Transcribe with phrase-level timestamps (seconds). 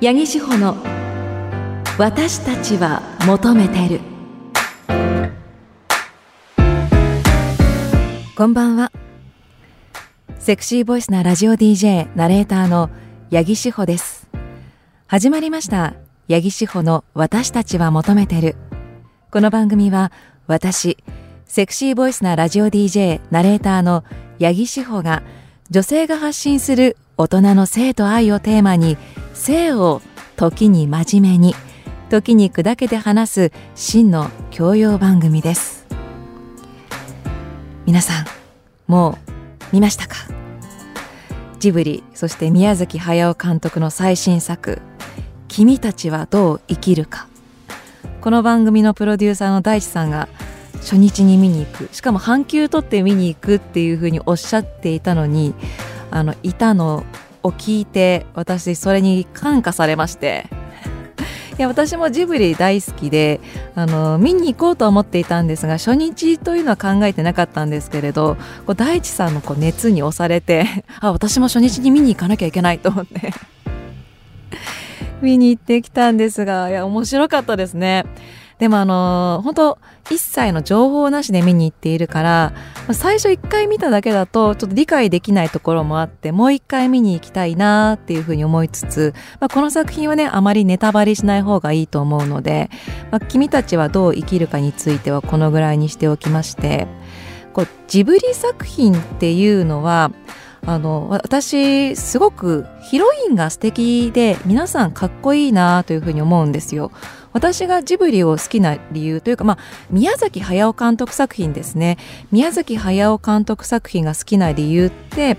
[0.00, 0.76] 八木志保の
[1.98, 4.00] 私たちは求めてる。
[8.36, 8.92] こんばんは。
[10.38, 12.90] セクシーボイスなラジオ DJ ナレーターの
[13.32, 14.28] 八木志保です。
[15.08, 15.94] 始まりました。
[16.28, 18.54] 八木志保の私たちは求めてる。
[19.32, 20.12] この番組は
[20.46, 20.96] 私
[21.44, 24.04] セクシーボイスなラジオ DJ ナレーターの
[24.38, 25.24] 八木志保が
[25.70, 28.96] 女性が発信する大人の性と愛をテーマに
[29.34, 30.00] 性を
[30.36, 31.54] 時に真面目に
[32.10, 35.84] 時に砕けて話す真の教養番組です。
[37.86, 38.26] 皆さん
[38.86, 39.32] もう
[39.72, 40.14] 見ましたか？
[41.58, 44.80] ジブリそして宮崎駿監督の最新作
[45.48, 47.26] 「君たちはどう生きるか」
[48.22, 50.28] この番組のプロデューサーの大地さんが
[50.74, 55.52] 初日に見に行くしかも半休取って見に行くっていうふうにおっしゃっていたのに
[56.10, 57.04] あのいたの
[57.42, 60.46] を聞いて私それに感化されまして
[61.58, 63.40] いや私もジブリ大好きで
[63.74, 68.36] あの見に行こうと思っていたんですが初日というのは考えてなかったんですけれど
[68.66, 73.32] こう大地さんのこう熱に押されて あ私も初日に見に行かなきゃいけないと思って
[75.22, 78.04] 見に行ってきたんですがいや面白かったですね。
[78.58, 79.78] でもあの本当
[80.10, 82.52] 一切の情報なしで見に行っているから
[82.92, 92.70] 最初一回見ただけだとちょっと理解できないところもあってもう一回見に行きたいなっていうふうに思いつつ、まあ、この作品はねあまりネタバレしない方がいいと思うので、
[93.10, 96.88] まあ、君たちはどう生きるかについてはこのぐらいにしておきまして
[97.52, 100.10] こうジブリ作品っていうのは
[100.66, 106.90] あの私すごくヒロインが素敵で皆さんかっこいいなというふうに思うんですよ。
[107.38, 109.58] 私がジブリを好きな理由というか、まあ、
[109.90, 111.96] 宮崎駿監督作品ですね
[112.32, 115.38] 宮崎駿監督作品が好きな理由って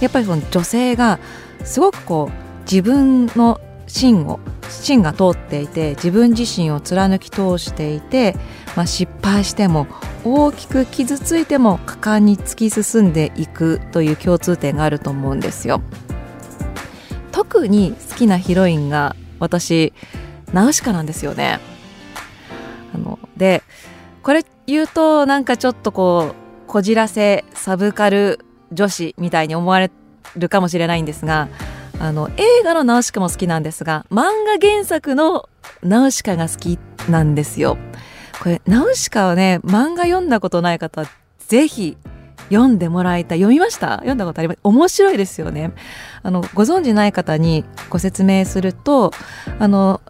[0.00, 1.18] やっぱりその女性が
[1.64, 4.38] すごくこう自分の芯を
[4.68, 8.36] 芯が通っていて自分自身を貫き通していて、
[8.76, 9.88] まあ、失敗しても
[10.24, 15.82] 大きく傷ついても果敢に突き進んでいくという共通点があると思うんですよ。
[17.32, 19.92] 特に好きなヒロインが私
[20.52, 21.60] ナウシカなんですよね。
[22.94, 23.62] あので
[24.22, 26.34] これ言うとなんかちょっとこう
[26.66, 29.90] こじらせサブカル女子みたいに思われ
[30.36, 31.48] るかもしれないんですが
[31.98, 35.48] あの映画のナウシカも好きなんですが漫画原作の
[35.82, 36.78] ナウシカが好き
[37.08, 37.78] なんですよ。
[38.42, 41.04] これナウシカはね漫画読んだことない方
[41.38, 41.96] ぜひ
[42.48, 43.96] 読んでもらいたい読みました？
[43.96, 44.60] 読んだことあります？
[44.62, 45.72] 面白いですよね
[46.22, 49.12] あのご存知ない方にご説明すると
[49.58, 50.00] あの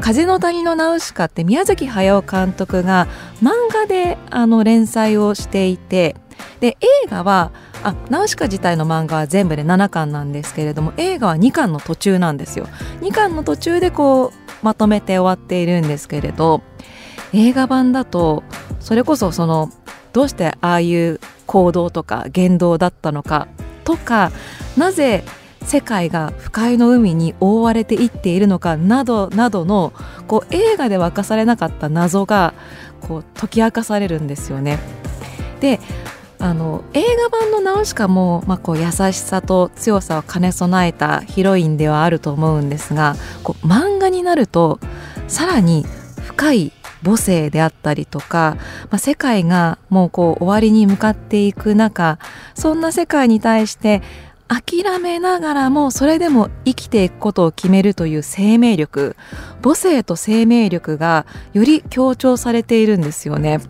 [0.00, 3.08] 風の谷のナウシカって宮崎駿監督が
[3.42, 6.16] 漫画であの連載をしていて
[6.60, 7.50] で映画は
[7.82, 12.66] あナウシカ自体の漫画は全部で7巻なんですけれども映画は2巻の途中なんですよ。
[13.00, 14.32] 2巻の途中でこう
[14.62, 16.62] まとめて終わっているんですけれど
[17.32, 18.42] 映画版だと
[18.80, 19.70] それこそその
[20.12, 23.48] どうしてああいう行動とか言動だったのか
[23.84, 24.32] とか
[24.76, 25.24] なぜ
[25.68, 29.92] 世界が不快の海に覆われていっているのかなどなどの
[30.26, 32.54] こう映画で明かされなかった謎が
[33.02, 34.78] こう解き明かされるんですよね。
[35.60, 35.78] で
[36.38, 44.78] あの映画版のナウシカも、まあ、こう優しさと強さを兼ね備えたヒロインではあると思うんですがこう漫画になると
[45.26, 45.84] さらに
[46.22, 46.72] 深い
[47.04, 48.56] 母性であったりとか、
[48.90, 52.18] まあ、世界がもうこう終わりに向かっていく中
[52.54, 54.02] そんな世界に対して
[54.48, 59.14] 諦めながらもそれでも生きていくことを決めるという生命力
[59.62, 63.60] 母性と生命力がより強調されているんですよね。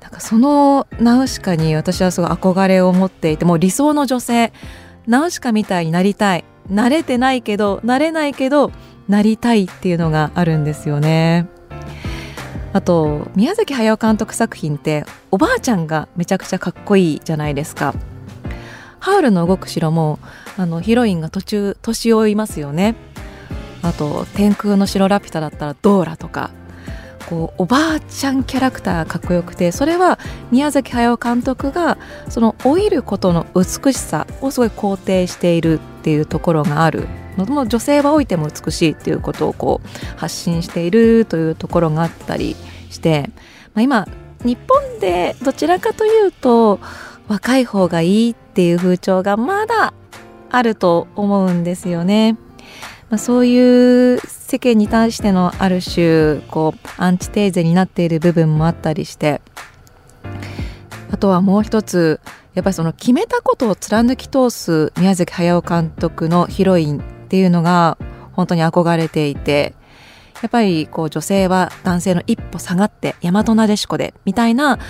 [0.00, 4.52] なんかそのナウシカに私はすごい憧れを持っていてもう理想の女性
[5.06, 8.70] ナウシカみたいになりたい慣れてないけど慣れないけど
[9.08, 11.48] なりたいっていうのがあるんですよね。
[12.72, 17.94] あと宮崎駿監督作品っておばあちゃんがめちゃくちゃかっこいいじゃないですか。
[19.00, 20.18] ハウルの動く城も
[20.56, 22.94] あのヒロインが途中年老いますよね。
[23.82, 26.50] あと天空の城ラピュタだったらドーラとか
[27.30, 30.18] こうおばあちゃんキャラクターがかっこよくてそれは
[30.50, 31.96] 宮崎駿監督が
[32.28, 37.06] その老いることの美しさをすごい肯定しているっていうところがある
[37.38, 42.56] 女性は老いても美しいっていうことをこう発信しているというところがあったり
[42.90, 43.30] して、
[43.74, 44.08] まあ、今
[44.44, 46.80] 日本でどちらかというと
[47.28, 49.94] 若い方がいいってていう風潮がまだ
[50.50, 52.36] あると思うんですよね。
[53.08, 59.40] まあ、そういう世間に対してのある種こうアンチテーゼになっている部分もあったりして
[61.10, 62.20] あとはもう一つ
[62.54, 67.96] やっぱりその決めたことを貫き通す宮崎駿監督のヒロインっっていうのが
[68.32, 69.72] 本当に憧れていて
[70.42, 74.80] やっぱりこう女性は男性の一歩下がって大和なでしこでみたいな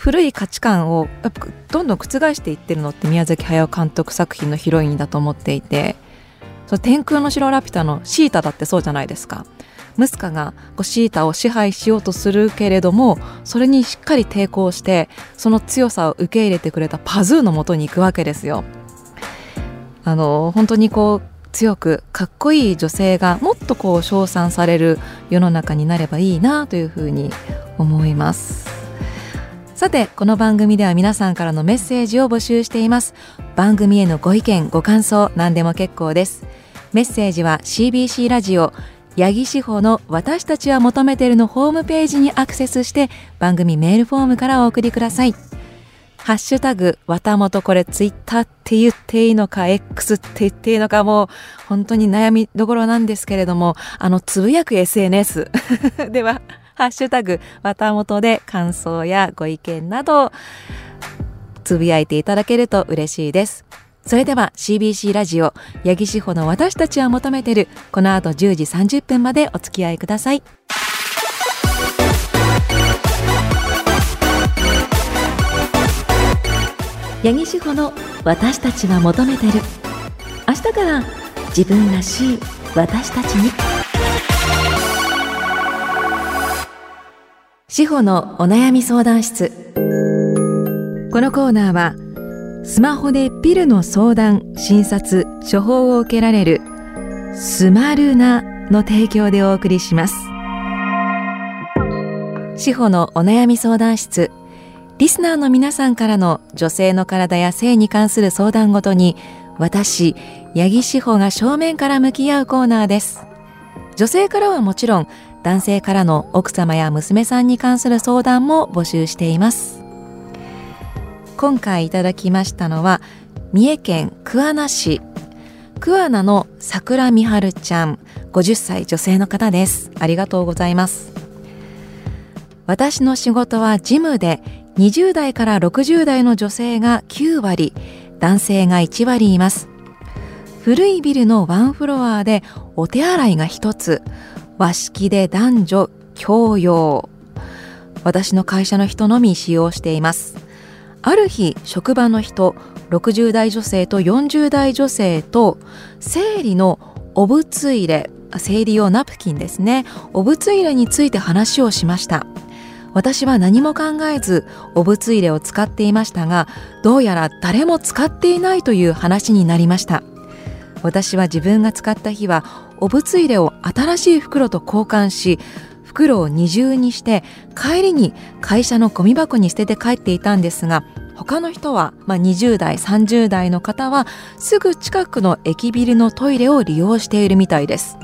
[0.00, 5.94] 古い価値観をやっぱどんどん覆していってるのって宮崎駿監督作品のヒロインだと思っていて
[6.66, 9.44] その天空の城ラピュタのシータだってそうじゃないですか。
[9.98, 18.64] ムスカがシータを支配しようとするけれどもそれにしっかり抵抗してその強さを受け入れてくれたパズーのもとに行くわけですよ。
[20.04, 24.98] あの本当にこう強くかっこいい女性がもっとこう称賛される
[25.28, 27.30] 世の中になればいいなというふうに
[27.76, 28.79] 思います
[29.80, 33.14] さてこの番組では皆さんからのメッセージを募集しています。
[33.56, 36.44] 番組へのご意見ご感想何でも結構です。
[36.92, 38.74] メッセージは CBC ラジオ
[39.16, 45.34] 八木志保の私たちは求めてるのホームページにアクセスして番組メールフォームからお送りください。
[46.18, 51.28] ハッシュタグ、わたもとこれツイッターって言っていいのか、X って言っていいのか、もう
[51.68, 55.50] 本当に悩みどころなんですけれども、あの、つぶやく SNS
[56.12, 56.42] では、
[56.80, 60.32] ハッシュタグ、わたもとで感想やご意見など、
[61.62, 63.66] つぶやいていただけると嬉しいです。
[64.06, 65.52] それでは CBC ラジオ、
[65.84, 70.42] 八木志保の私たちは求めてる、この後10時30分までお付き合いください。
[77.22, 77.92] 八木志保の
[78.24, 79.52] 私たちは求めてる
[80.48, 81.02] 明日から
[81.48, 82.38] 自分らしい
[82.74, 83.69] 私たちに
[87.72, 89.52] 志保のお悩み相談室。
[91.12, 91.94] このコーナーは
[92.64, 96.60] スマホでピルの相談診察処方を受けられる
[97.36, 100.16] スマルナの提供でお送りします。
[102.56, 104.32] 志保のお悩み相談室。
[104.98, 109.14] リスナーの皆さんからの女性の体や性に関する相談ごとに
[109.58, 110.16] 私、
[110.56, 113.24] 八木志保が正面から向き合うコーナーです。
[113.94, 115.08] 女性からはもちろん
[115.42, 119.82] 男性からの奥様や娘さんに関する相談も募集しています。
[121.36, 123.00] 今回いただきましたのは
[123.52, 125.00] 三重県桑名市
[125.80, 127.98] 桑名の桜美春ちゃん
[128.32, 129.90] 50歳女性の方です。
[129.98, 131.12] ありがとうございます。
[132.66, 134.40] 私の仕事はジムで
[134.76, 137.74] 20代から60代の女性が9割
[138.20, 139.68] 男性が1割います
[140.62, 142.42] 古いビルのワンフロアで
[142.76, 144.02] お手洗いが1つ
[144.60, 145.90] 和式で男女
[146.22, 147.08] 共用。
[148.04, 150.36] 私の会社の人のみ使用しています。
[151.00, 152.54] ある日職場の人
[152.90, 155.56] 60代女性と40代女性と
[155.98, 156.78] 生理の
[157.14, 159.86] お物入れ生理用ナプキンですね。
[160.12, 162.26] お物入れについて話をしました。
[162.92, 166.48] 私は何も考えずお物入れを使っていましたが
[166.82, 170.02] どうやら誰も使っていないという話になりました。
[170.82, 175.38] 私は自分が使った日はお物入れを新しい袋と交換し
[175.84, 177.24] 袋を二重にして
[177.56, 180.84] 帰りに会社のゴミ箱に捨てて帰っていたんですが
[181.16, 184.06] 他の人は、まあ、20代30代の方は
[184.38, 187.98] すぐ近くの駅ビルのトイレを利用しているみたいです。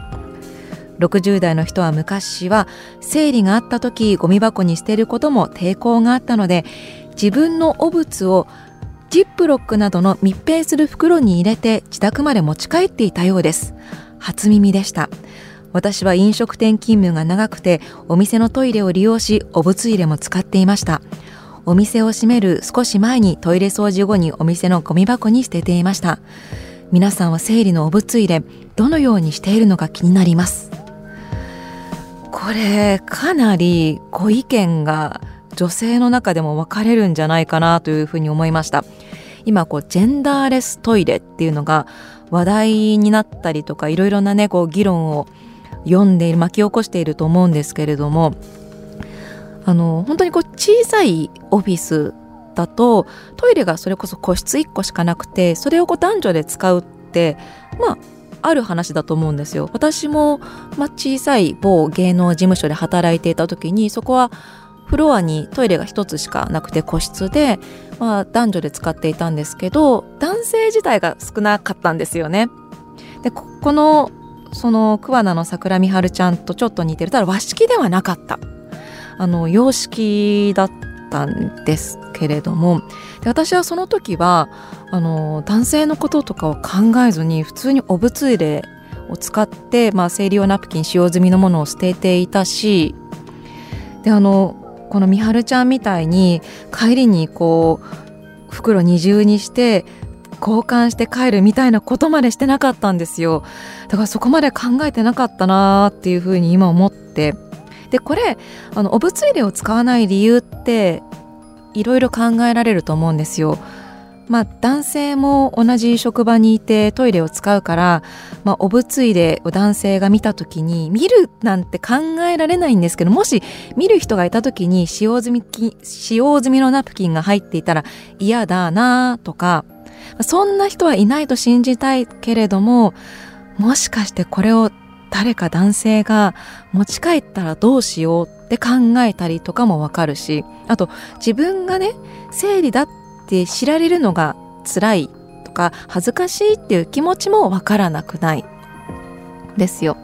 [0.99, 2.69] 60代の人は昔は
[3.01, 6.65] 生理があった時ゴミ箱に捨てることも抵抗があったので
[7.11, 8.47] 自分の汚物を
[9.11, 13.75] ジップロックなどの密閉する袋に入れて自宅まで持ち帰っていたようです。
[14.19, 15.09] 初耳でした。
[15.73, 21.03] 私は飲食店勤務が長くてお店のトイレを利用しお物入れも使っていました。
[21.67, 26.21] お店を閉める少し前にトイレ掃除後にお店のゴミ箱に捨てていました。
[26.93, 28.43] 皆さんは生理のお物入れ
[28.77, 30.71] どのようにしているのか気になります。
[32.31, 35.21] これかなりご意見が
[35.57, 38.85] 女性の中でも分かれるんじゃないかなというふうに思いました。
[39.45, 41.87] 今こうジェンダーレストイレっていうのが
[42.31, 45.27] 話題になったりとかいろいろなねこう議論を
[45.85, 48.35] 読んで巻き起こしていると思うんですけれども
[49.65, 52.15] あの本当にこう小さいオフィス
[52.55, 53.07] だと
[53.37, 57.37] トイレがそれこそ個室1個しかなくてそれをこう男女で使うって
[57.79, 57.99] まあ
[58.43, 59.69] ある話だと思うんですよ。
[59.73, 60.39] 私も、
[60.77, 64.31] まあ、小さい某芸能事務所で働いていた時にそこは
[64.87, 67.59] フロアにトイレが1つしかなくて個室で、
[67.99, 72.49] まあ、男女で使っていたんですけど男性自体が少なかったんですよね。
[73.23, 74.11] でここの
[74.53, 77.11] その桑名の桜美春ちゃんとちょっと似てる。
[77.11, 78.39] ただ和式ではなかった。
[79.19, 80.71] あの洋式だっ
[81.11, 82.81] たんですけれども。
[83.23, 84.49] で私はその時は
[84.91, 88.63] あの男性のこととかを考えずに普通にお物入れ
[89.09, 92.95] を使って、まあ、生理用ナプキン使用済みのものを捨てていたし
[94.03, 94.57] であの
[94.97, 96.41] この美晴ちゃんみたいに
[96.75, 99.85] 帰りにこう袋二重にして
[100.41, 103.45] 交換して帰るみたいなことまでしてなかったんですよ。
[103.89, 107.35] だからそこまで考えてなかったなっていうふうに今思って。
[107.91, 108.39] でこれ
[108.75, 111.03] あのお物入れを使わない理由って
[111.75, 113.59] いろいろ考えられると思うんですよ。
[114.29, 118.03] まあ、男性も同じ職場にいてトイレを使うから、
[118.45, 123.43] まあ、お物入れを男性が見た時に見るなんて考えられないんですけどもし
[123.77, 125.45] 見る人がいた時に使用済み
[125.83, 127.85] 使用済みのナプキンが入っていたら
[128.19, 129.65] 嫌だなとか
[130.21, 132.95] そんな人はいないと信じたいけれども
[133.59, 134.71] もしかしてこれを
[135.11, 136.35] 誰か男性が
[136.73, 141.93] 持ち帰ったらどうしようって考えたりとかもわかるしあと自分がね
[142.33, 144.37] 生理だってって知られるのが
[144.73, 145.11] 辛い
[145.45, 148.45] とか恥ずかしいっていう気持ちもわからなくない
[149.57, 149.97] ですよ。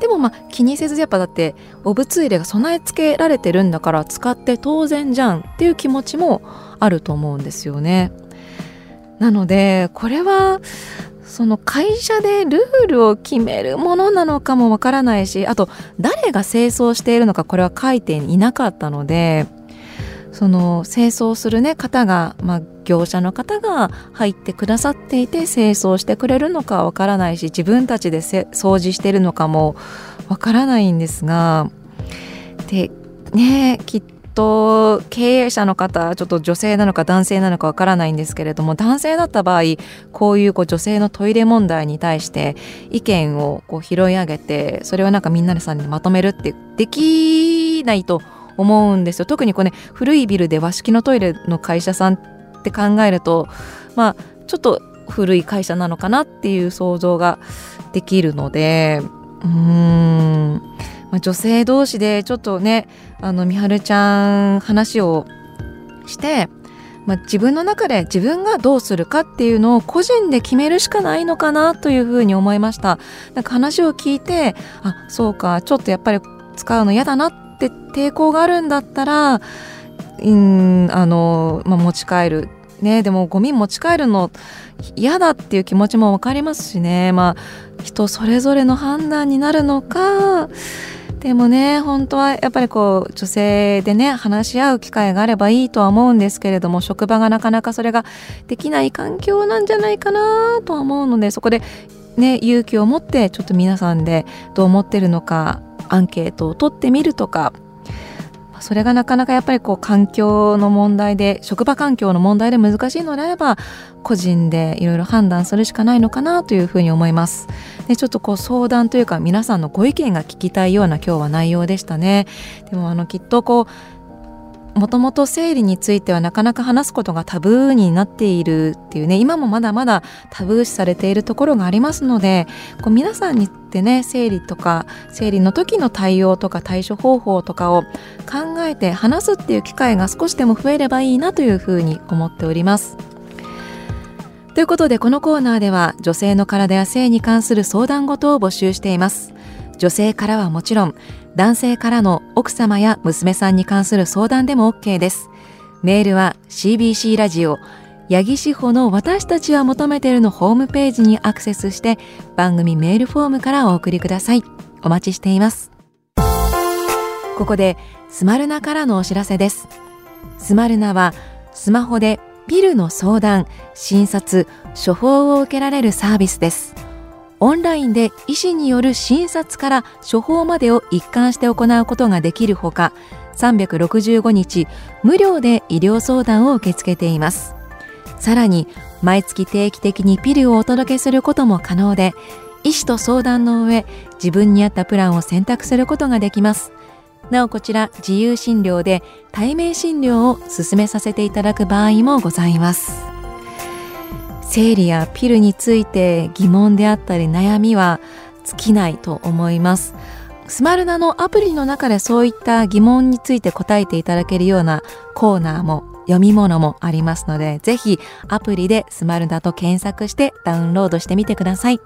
[0.00, 1.54] でもまあ気にせずやっぱだって
[1.84, 6.42] お物入れが備え付けられてるんだから使って当然じゃんっていう気持ちも
[6.78, 8.12] あると思うんですよね。
[9.18, 10.60] なのでこれは
[11.24, 15.68] その会社でルールを決めるものなのかもわからないしあと
[15.98, 19.46] 誰が清掃しているのかこれは書いていなかったので
[20.36, 29.76] その清掃する、ね、方が、まあ、業者の方が入ってくださっていて清掃してくれるのかわからないし自分たちで掃除してるのかも
[30.28, 31.70] わからないんですが
[32.66, 32.90] で
[33.32, 34.02] ねきっ
[34.34, 39.62] と経営者の方ちょっと女性なのか男性なのかわからないんですけれども男性だった場合
[40.12, 42.56] こういうこう女性のトイレ問題に対して
[42.90, 49.26] 意見をこう拾い上げてそれをなんかみんなでさんにまとめるってできないと思思うんですよ。
[49.26, 53.48] 特にこれ、ね、古いビルで和式のトイレの会社さんって考えると
[53.94, 57.38] まあちょっと古い会社なのかなっていう想像が
[57.92, 59.00] できるので
[59.42, 60.62] うーん、
[61.10, 62.88] まあ、女性同士でちょっとね
[63.20, 65.26] あの美晴ちゃん話を
[66.06, 66.48] して、
[67.06, 72.98] まあ、自分の中で自分がどうするかっていうのを個人で決めるしかないのかなというふうに思いました。
[73.34, 76.20] なんか話を聞いてあそうかちょっとやっぱり
[76.56, 79.40] 使うの嫌だなって抵抗があるんだったら
[80.22, 82.48] うんあの、まあ、持ち帰る。
[82.82, 84.30] ねでもゴミ持ち帰るの
[84.96, 87.12] 嫌だっていう気持ちも分かりますしね。
[87.12, 90.48] まあ人それぞれの判断になるのか。
[91.20, 98.04] でもね本当はやっぱりこう女性でね話し合う機会があればいいとは思うんですけれども職場がなかなかそれが
[98.46, 101.62] できない環境なんじゃないかなとは思うのでそこで
[102.16, 107.52] ね勇気を持ってちょっと皆さんでどう思ってるのかアンケートを取ってみるとか
[108.60, 113.56] それがなかなかやっぱりこう環境の問題で職場環境の問題で難しいのであれば
[114.02, 117.48] 個人でいろいろ判断するしかないのかなというふうに思います。
[117.86, 122.26] でちょっとこう相談というか皆さんのご意見が聞きたいような今日は内容でしたね。
[122.70, 123.66] でもあのきっとこう
[124.76, 132.46] もともと生理についてはなかなか話すことがタブーになっているっていうね今もまだまだタブー視されているところがありますので
[132.82, 137.84] こう皆さんにってね生理とか生理の時の対応とか対処方法とかを
[138.30, 142.98] 考えて話すっていう機会が少しでも増えればいいなというふうに思っております。
[144.54, 149.32] ということでこのコーナーでは女性の体や性に関する相談事を募集しています。
[149.78, 150.94] 女性からはもちろん
[151.36, 155.28] 男性からの奥様や娘さんに関する相談でも OK です。
[155.82, 157.58] メールは CBC ラジオ
[158.08, 161.98] 八木志保の私たちは求めているのホームページにアクセスして
[162.36, 164.42] 番組メールフォームからお送りください。
[164.82, 165.70] お待ちしています。
[167.36, 167.76] ここで
[168.08, 169.68] スマルナからのお知らせです。
[170.38, 171.12] スマルナは
[171.52, 176.85] スマホでピルの相談、診察、処方を受けられるサービスです。
[177.40, 182.92] オンラインで医師による診察から処方までを一貫して行うことができるほか
[183.36, 184.66] 365日
[185.02, 187.54] 無料で医療相談を受け付けています。
[188.18, 188.66] さらに
[189.02, 192.14] 毎月定期的にピルをお届けすることも可能で
[192.64, 196.72] 医師と相談の上自分に合ったプランを選択することができます。
[197.30, 199.02] なおこちら自由診療で
[199.32, 203.15] 対面診療を進めさせていただく場合もございます。
[204.48, 208.00] 生理やピルについて疑問であったり悩みは
[208.44, 209.94] 尽きないと思います。
[210.48, 214.82] スマルナのアプリの中でそういった疑問について答えていただけるような
[215.14, 217.98] コーナーも読み物もありますのでぜひ
[218.28, 221.80] アプリでスマルナと検索してダウンロードしてみてください。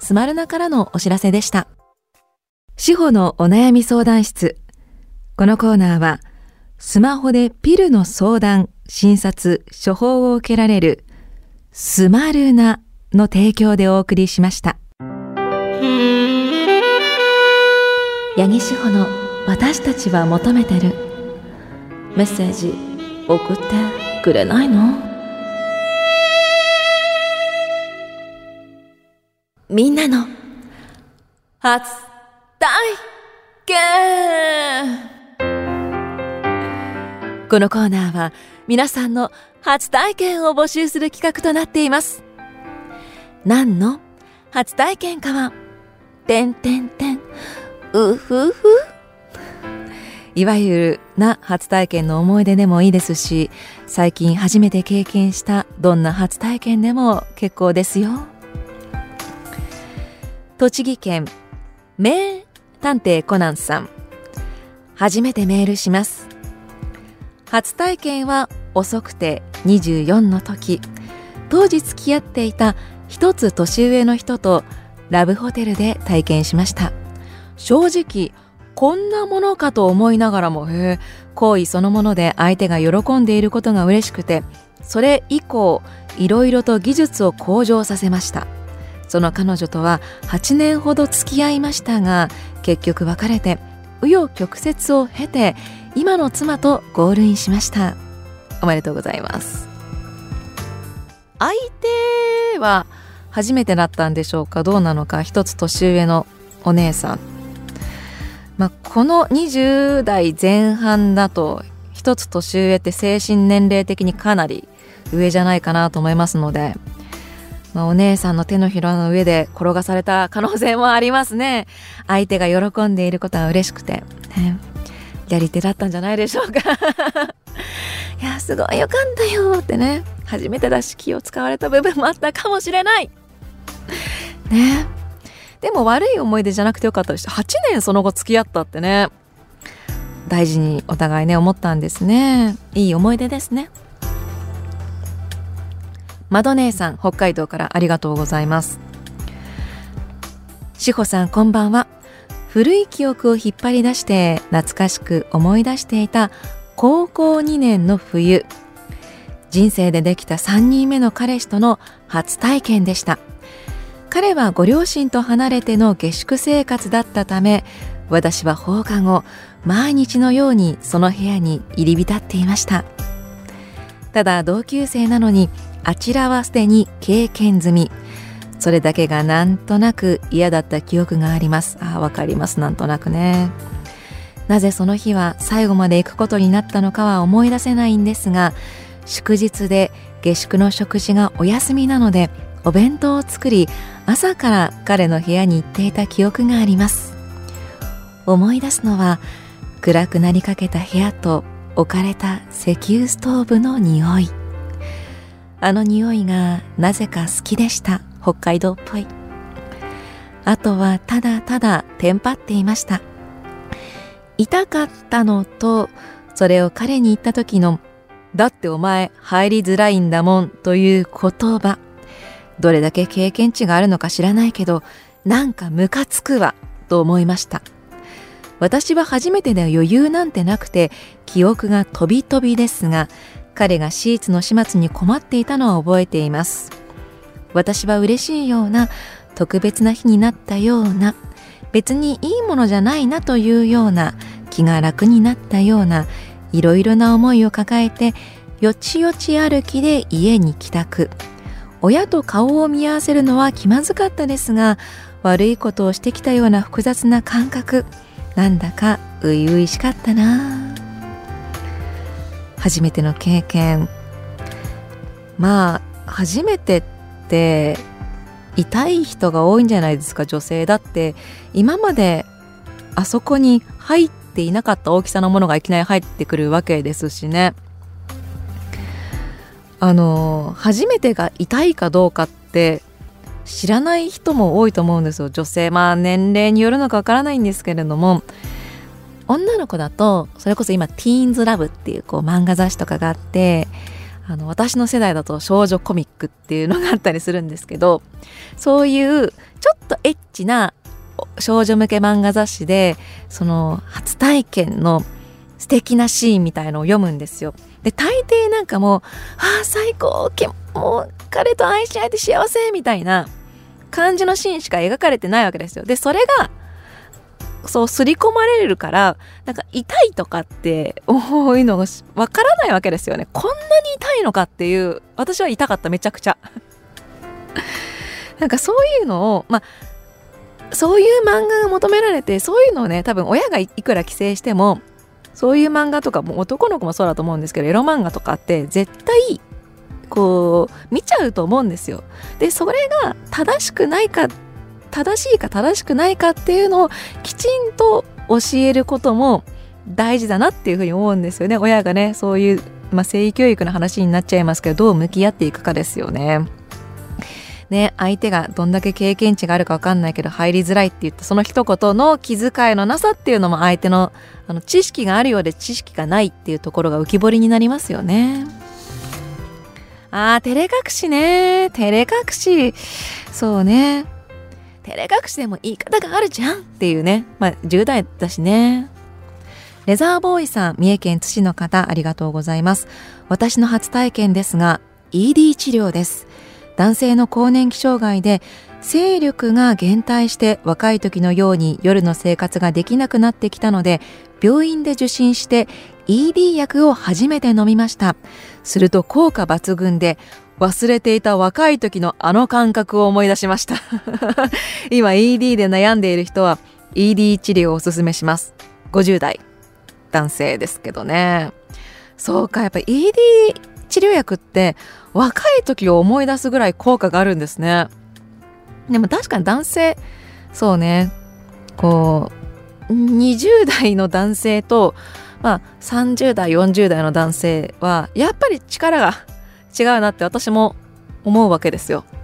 [0.00, 1.68] スマルナからのお知らせでした。
[2.76, 4.56] 司法のお悩み相談室。
[5.36, 6.20] このコーナーは
[6.78, 11.04] スマホでピルの相談診察処方を受けられる
[11.76, 12.78] スマルナ
[13.12, 14.76] の提供でお送りしました。
[18.36, 19.08] 八木志保の
[19.48, 20.94] 私たちは求めてる。
[22.16, 22.72] メッセージ
[23.26, 23.62] 送って
[24.22, 24.96] くれないの？
[29.68, 30.28] みんなの。
[31.58, 31.90] 初
[32.60, 32.70] 体
[33.66, 35.10] 験。
[37.50, 38.32] このコーナーは
[38.68, 39.32] 皆さんの
[39.64, 42.22] 初体験を募集する企画となっています。
[43.46, 43.98] 何の？
[44.50, 45.54] 初体験かは
[46.26, 47.20] てんてんてん
[47.94, 48.68] うふふ。
[50.34, 53.50] いわゆるな初体験の思い出でもいいですし
[53.86, 58.10] 最近初めて経験したどんな初体験でも結構ですよ。
[60.58, 61.24] 栃木県
[61.96, 62.44] 名
[62.82, 63.88] 探偵コナンさん。
[64.94, 66.28] 初めてメールします。
[67.50, 70.80] 初体験は遅くて24の時
[71.48, 72.74] 当時付き合っていた
[73.08, 74.64] 一つ年上の人と
[75.10, 76.92] ラブホテルで体験しました。
[77.56, 78.32] 正直
[78.74, 80.98] こんなものかと思いながらもへえ
[81.34, 84.42] 行為そのもので相手が喜んでいることが嬉しくて
[84.82, 85.80] それ以降
[86.18, 88.46] いろいろと技術を向上させました。
[89.06, 92.28] その彼女とは8年ほど付き合いましたが
[92.62, 93.58] 結局別れて
[94.00, 95.54] 紆余曲折を経て
[95.94, 98.03] 今の妻とゴールインしました。
[98.62, 99.68] おめでとうございます。
[101.38, 101.52] 相
[102.52, 102.86] 手は
[103.30, 104.62] 初めてだったんでしょうか？
[104.62, 105.22] どうなのか？
[105.22, 106.26] 一つ年上の
[106.62, 107.18] お姉さん。
[108.56, 114.68] まあ、この20代前半だと一つ年上って精神年齢的にかなり
[115.12, 116.76] 上じゃないかなと思いますので、
[117.74, 121.66] まあ、お姉さんの手のひらの上で転がされた可能性もありますね。
[122.06, 124.04] 相手が喜んでいることは嬉しくて、
[124.36, 124.56] ね、
[125.28, 126.60] やり手だったんじゃないでしょうか。
[128.20, 130.04] いやすごいよかったよってね。
[130.24, 133.10] 初めてだし気を使われた部分もあったかもしれない。
[134.50, 134.86] ね。
[135.60, 137.28] でも悪い思い出じゃなくてよかったです。
[137.28, 139.08] 8年その後付き合ったってね。
[140.28, 142.56] 大事にお互いね思ったんですね。
[142.74, 143.70] いい思い出ですね。
[146.30, 148.80] マド姉さん北海道からありがとうございます。
[150.76, 151.86] 志保さんこんばんは。
[152.54, 156.30] 古い記憶を引っ張り出して懐かしく思い出していた
[156.76, 158.46] 高校2年の冬。
[159.50, 163.18] 人生でできた3人目の彼氏との初体験でした。
[164.08, 167.64] 彼はご両親と離れての下宿生活だったため
[168.08, 169.24] 私は放課後
[169.64, 172.84] 毎日のようにその部屋に入り浸っていました。
[174.12, 175.50] ただ同級生なのに
[175.82, 177.90] あちらはすでに経験済み。
[178.64, 181.76] それだけがなんとなく嫌だった記憶があります。
[181.82, 182.60] あわかります。
[182.60, 183.50] なんとなくね。
[184.48, 188.54] なぜその日は最後まで行くことになったのかは思い出せないんですが
[189.04, 192.30] 祝日で下宿の食事がお休みなので
[192.64, 193.68] お弁当を作り
[194.06, 197.12] 朝から彼の部屋に行っていた記憶があります。
[198.24, 199.18] 思い出すのは
[199.82, 201.44] 暗くなりかけた部屋と
[201.76, 204.30] 置かれた石油ストーブの匂い。
[205.60, 208.00] あの匂いがなぜか好きでした。
[208.24, 209.06] 北海道っぽい。
[210.46, 213.00] あとはただただテンパっていました。
[214.38, 215.88] 痛かったのと
[216.34, 217.78] それを彼に言った時の
[218.34, 221.78] だってお前入りづらいんだもんという言葉。
[222.58, 224.82] どれだけ経験値があるのか知らないけど
[225.24, 226.54] なんかムカつくわ
[226.88, 227.62] と思いました。
[228.60, 230.90] 私は初めてで余裕なんてなくて
[231.26, 233.08] 記憶が飛び飛びですが
[233.54, 236.83] 彼がシーツの始末に困っていたのは覚えています。
[237.54, 238.88] 私は嬉しいような
[239.34, 241.14] 特別な日になったような
[241.72, 244.14] 別にいいものじゃないなというような
[244.50, 246.06] 気が楽になったような
[246.52, 248.14] いろいろな思いを抱えて
[248.60, 251.10] よちよち歩きで家に帰宅。
[251.82, 254.78] 親と顔を見合わせるのは気まずかったですが
[255.22, 257.84] 悪いことをしてきたような複雑な感覚
[258.36, 260.74] なんだか初々しかったな。
[262.58, 263.88] 初めての経験。
[265.36, 266.93] まあ初めてって
[268.56, 271.14] 痛い人が多いんじゃないですか女性だって。
[271.52, 272.24] 今まで
[272.94, 277.54] あそこに入っていなかった大きさのものがいきなり入ってくるわけですしね。
[279.80, 282.82] あの初めてが痛いかどうかって
[283.44, 285.70] 知らない人も多いと思うんですよ女性。
[285.70, 288.22] まあ年齢によるのかわからないんですけれども。
[289.26, 293.68] 女の子だとそれこそ今ティーンズラブっていうこう漫画雑誌とかがあって
[294.26, 298.02] あの私の世代だと少女コミックっていうのがあったりするんですけど
[298.56, 300.72] そういうちょっとエッチな
[301.38, 302.96] 少女向け漫画雑誌で
[303.28, 305.02] その初体験の
[305.58, 307.54] 素敵なシーンみたいのを読むんですよ。
[307.82, 309.02] で大抵なんかもう
[309.38, 310.30] 「ああ最高
[310.74, 313.28] もう彼と愛し合えて幸せ」みたいな
[313.90, 315.84] 感じのシーンしか描かれてないわけですよ。
[315.84, 316.50] でそれが
[317.74, 321.16] そう刷り込まれるからなんか痛いとかってこ
[321.50, 323.26] うのがわからないわけですよね。
[323.32, 326.38] こんなに痛いのかっていう私は痛かっためちゃくちゃ。
[328.38, 329.62] なんかそういうのをまあ
[330.72, 334.80] そういう漫画が求められてそういうのをね多分親がいくら規制しても
[335.34, 339.40] そういう漫画とかも男の子もそうだと思うんですけどエロ漫画とかって絶対
[340.08, 342.04] こう見ちゃうと思うんですよ。
[342.38, 344.28] でそれが正しくないか
[344.94, 346.88] 正しいか正しくないかっていうのを
[347.24, 349.42] きちんと教えることも
[349.88, 356.46] 大事だなっていうふうに思うんですよね親がねそういう、まあ、性教育の話になっちゃいますけどどう向き合っていくかですよね。
[357.70, 364.12] ね、相手がどんだけ経験値があるか分かんないけど入りづらいって言ったその一言の気遣いのなさっていうのも相手の
[364.46, 368.46] あの知識があるようで知識がないっていうところが浮き彫りになりますよね。
[370.10, 371.70] あー、照れ隠しね。
[371.70, 372.74] 照れ隠し。
[373.32, 374.13] そうね。
[374.84, 377.24] 照れ隠しでも言い方があるじゃんっていうね。
[377.38, 378.90] まあ、10代だしね。
[379.86, 382.86] レザーボーイさん、三重県津市の方、ありがとうございます。
[383.28, 384.80] 私の初体験ですが、
[385.12, 386.26] ED 治療です。
[386.76, 388.42] 男性の更年期障害で、
[388.82, 394.00] 勢力が減退して若い時のように夜の生活ができなくなってきたので、
[394.42, 395.68] 病院で受診して
[396.06, 398.16] ED 薬を初めて飲みました。
[398.62, 400.18] すると効果抜群で、
[400.60, 403.76] 忘れていた若い時のあの感覚を思い出しました。
[404.90, 406.58] 今 ED で悩んでいる人は
[406.94, 408.54] ED 治療をおすすめします。
[408.92, 409.40] 50代
[410.12, 411.52] 男性ですけどね。
[412.16, 413.12] そうかやっぱ ED
[413.88, 414.76] 治療薬って
[415.12, 417.88] 若い時を思い出すぐらい効果があるんですね。
[418.88, 419.96] でも確かに男性
[420.52, 421.10] そうね
[421.76, 422.30] こ
[422.88, 424.94] う20代の男性と
[425.42, 429.24] まあ30代40代の男性はやっぱり力が
[429.78, 430.76] 違うなって私も
[431.24, 432.04] 思うわけですよ。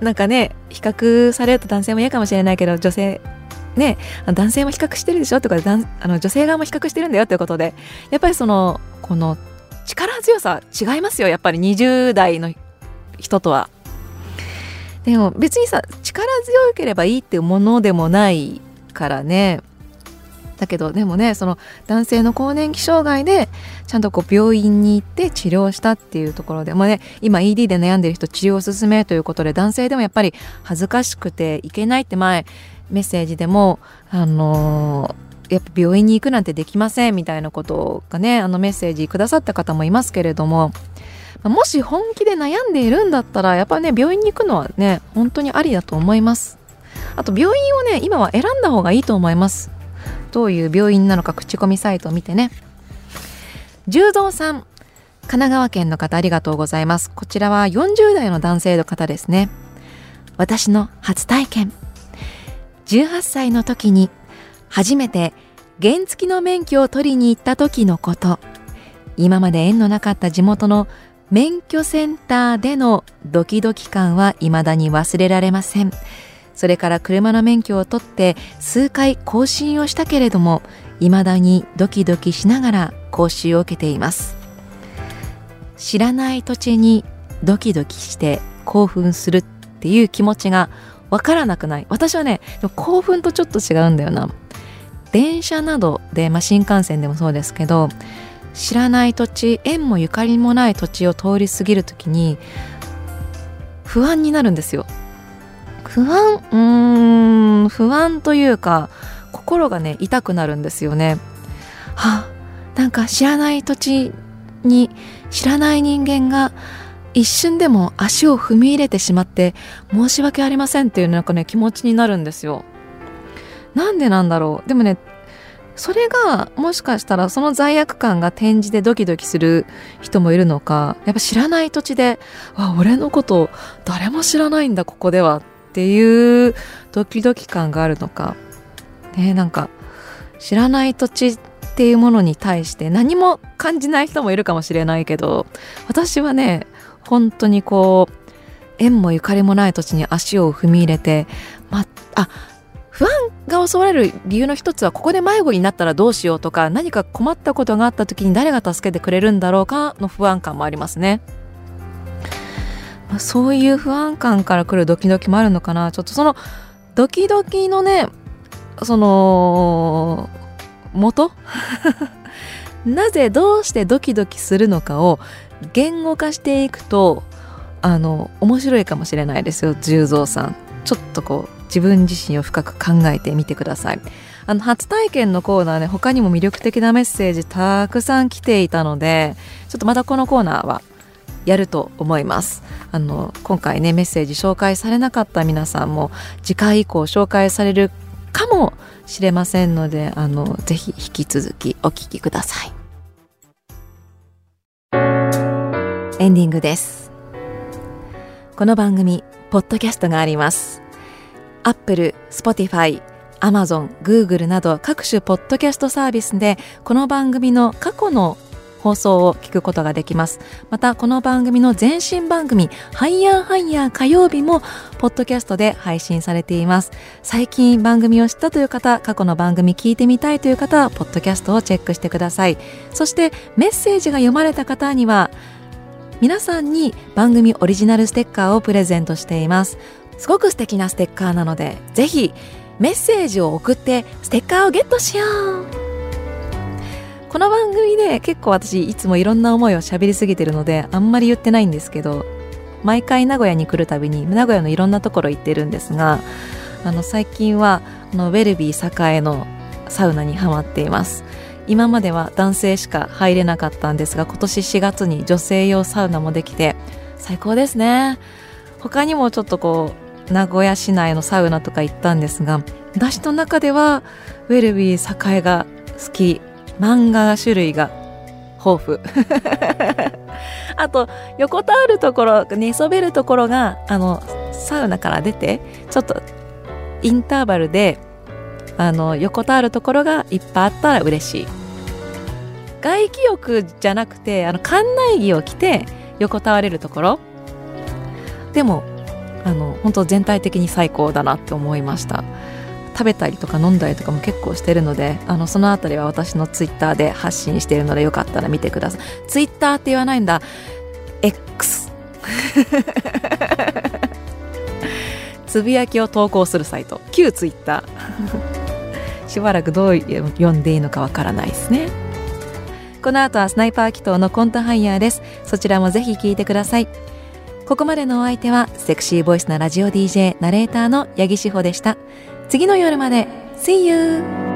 [0.00, 3.20] なんかね比較されると男性も嫌かもしれないけど女性
[3.76, 7.74] ね男性も比較してるでしょとかあの女性側も比較してるんだよということで
[8.10, 9.36] やっぱりそのこの
[9.86, 12.52] 力強さ違いますよやっぱり20代の
[13.18, 13.68] 人とは。
[15.04, 18.60] でも別にさ力強ければいいっていうものでもない
[18.92, 19.60] からね
[20.62, 23.48] だけどでもねその男性の更年期障害で
[23.88, 32.46] ちゃんとこう病院に行って治療したっていうところでもね今 ED で悩んでる人治療を進めということで男性でもやっぱり恥ずかしくていけないって前
[32.90, 40.70] メッセージでもあのー、やっぱ病院に行くなんてできませんみたいなことがねあのメッセージくださった方もいますけれども
[41.42, 46.62] もし本気で悩んでいるんだったらやっぱね病院に行くのはね本当にありだと思います。
[47.16, 49.81] あと病院をね今は選んだ方がいいと思います。
[50.32, 52.50] どういう病院なのか口コミサイトを見てね。
[53.88, 54.66] 十三さん
[55.22, 57.10] 神奈川県の方ありがとうございます。
[57.10, 59.48] こちらは40代の男性の方ですね。
[60.36, 61.72] 私の初体験。
[62.86, 64.10] 18歳の時に
[64.68, 65.32] 初めて
[65.80, 68.38] 原付の免許を取りに行った時のこと。
[69.16, 70.88] 今まで縁のなかった地元の
[71.30, 75.90] 免許センターでのドキドキ感は未だに忘れられません。
[76.54, 80.62] それから車の免許を取って数回更新をしたけれども
[81.00, 84.36] 未だにドキドキしながら講習を受けています。
[85.76, 87.04] 知らない土地に
[87.42, 89.42] ドキドキして興奮するっ
[89.80, 90.70] ていう気持ちが
[91.10, 91.86] わからなくない。
[91.88, 92.40] 私はね
[92.76, 94.28] 興奮とちょっと違うんだよな。
[95.10, 97.90] 電車などで、まあ、新幹線でもそうですけど
[98.54, 102.38] 知らない土地縁もゆかりもない土地を通り過ぎる時に
[103.84, 104.86] 不安になるんですよ。
[105.84, 108.88] 不安うーん不安というか
[109.32, 111.18] 心がね痛くなるんですよね。
[111.94, 112.26] は
[112.74, 114.12] なんか知らない土地
[114.64, 114.90] に
[115.30, 116.52] 知らない人間が
[117.14, 119.54] 一瞬でも足を踏み入れてしまって
[119.92, 122.64] 申し訳ありませんっていうなんかね気持ちになるんですよ。
[123.74, 124.68] なんでなんだろう？
[124.68, 124.96] でもね
[125.74, 129.64] それがもしかしたらその罪悪感が展示でドキドキする
[130.02, 132.18] 人もいるのかやっぱ知らない土地で
[132.54, 133.48] 「あ俺のこと
[133.84, 135.42] 誰も知らないんだここでは」っ
[135.72, 136.54] ていう
[136.92, 138.36] ドキドキ感があるのか
[139.16, 139.68] ねなんか
[140.38, 141.38] 知らない土地っ
[141.74, 145.46] ていうものに対して何も感じない人もいるかもしれないけど
[145.88, 146.66] 私はね
[147.08, 148.22] 本当にこう
[148.78, 151.26] 縁もゆかりもない土地に足を踏み入れて、
[151.70, 152.28] まあ
[152.90, 153.10] 不安
[153.48, 161.22] が襲われる理由の一つはここで迷子になったらどうしようとか何か困ったことがあった時に誰が助けてくれるんだろうかの不安感もありますね。
[163.12, 165.92] まあ、そういう不安感から来るドキドキもあるのかな。
[165.92, 166.34] ちょっとその
[166.94, 168.06] ドキドキのね
[168.82, 170.30] その
[170.94, 171.30] 元？
[172.86, 175.20] なぜどうしてドキドキするのかを
[175.74, 177.22] 言語化していくと
[177.82, 180.56] あの面白いかもしれないですよ十三さん。
[180.86, 184.00] ちょっとこう自分自身を深く考えてみてください。
[184.46, 189.36] あの初体験のコーナーね他にも魅力的なメッセージたくさん来ていたので
[189.68, 190.80] ちょっとまたこのコーナーは
[191.44, 192.62] やると思います。
[192.90, 196.10] あの今回ねメッセージ紹介されなかった皆さんも
[196.42, 197.90] 次回以降紹介される
[198.32, 198.72] かも
[199.06, 202.72] しれませんのであのぜひ引き続きお聞きください。
[206.18, 207.10] エンディングです。
[208.54, 210.82] この番組ポッドキャストがあります。
[211.64, 213.02] アップル、スポティファイ、
[213.40, 218.36] アマゾン、グーグルなど各種ポッドキャストサービスでこの番組の過去の
[218.82, 220.40] 放送を聞くことができます。
[220.70, 224.60] またこの番組の前身番組ハイヤーハイヤー火曜日も
[224.98, 226.90] ポッドキャストで配信されています。
[227.22, 232.58] 最近番組を知ったという方過去の番組聞いてみたいという方はポッドキャストをチェックしてください。
[232.92, 235.30] そしてメッセージが読まれた方には
[236.20, 239.78] 皆さんに番組オリジナルステッカーをプレゼントしています。
[240.18, 242.32] すごく素敵なステッカーなのでぜひ
[242.78, 245.91] メッセージを送ってステッカーをゲットしよう。
[247.32, 252.26] この番組で結構私いつもいろんな思いを喋りすぎてるのであんまり言ってないんですけど
[252.84, 256.18] 毎回名古屋に来るたびに名古屋のいろんなところ行ってるんですが
[256.84, 257.80] あの最近は
[258.12, 259.46] あのウェルビー栄の
[259.88, 261.24] サウナにハマっています。
[261.66, 266.76] 今までは男性しか入れなかったんですが今年4月に女性用サウナもできて
[267.16, 268.18] 最高ですね。
[268.80, 269.94] 他にもちょっとこ
[270.28, 272.62] う名古屋市内のサウナとか行ったんですが
[272.94, 274.02] 私の中では
[274.50, 275.64] ウェルビー栄が
[275.98, 276.42] 好き。
[276.82, 277.90] 漫画種類が
[278.64, 278.98] 豊富。
[280.76, 286.20] あと横たわるところ寝そべるところがあのサウナから出てちょっと
[287.02, 287.98] インターバルで
[288.78, 291.46] あの横たわるところがいっぱいあったら嬉しい。
[292.80, 295.86] 外気浴じゃなくてあの館内着を着て
[296.18, 297.18] 横たわれるところ。
[298.52, 298.82] でも
[299.44, 302.24] あの本当全体的に最高だなって思いました。
[302.92, 309.00] 食べたりとか飲んだりとかも結構してるのであのそのあたりは私のツイッターで発信しているのでよかったら見てください。
[309.28, 310.40] ツイッターって言わないんだ。
[311.22, 311.90] X
[315.46, 317.00] つぶやきを投稿するサイト。
[317.10, 319.28] 旧ツイッター。
[319.28, 321.88] しばらくどう読んでいいのかわからないですね。
[323.02, 325.22] この後はスナイパー祈祷のコントハイヤーです。
[325.44, 326.88] そちらもぜひ聞いてください。
[327.66, 331.96] ここまでのお相手はセクシーボイスなラジオ DJ ナレーターの八木志保でした。
[332.52, 334.51] 次の夜まで See you!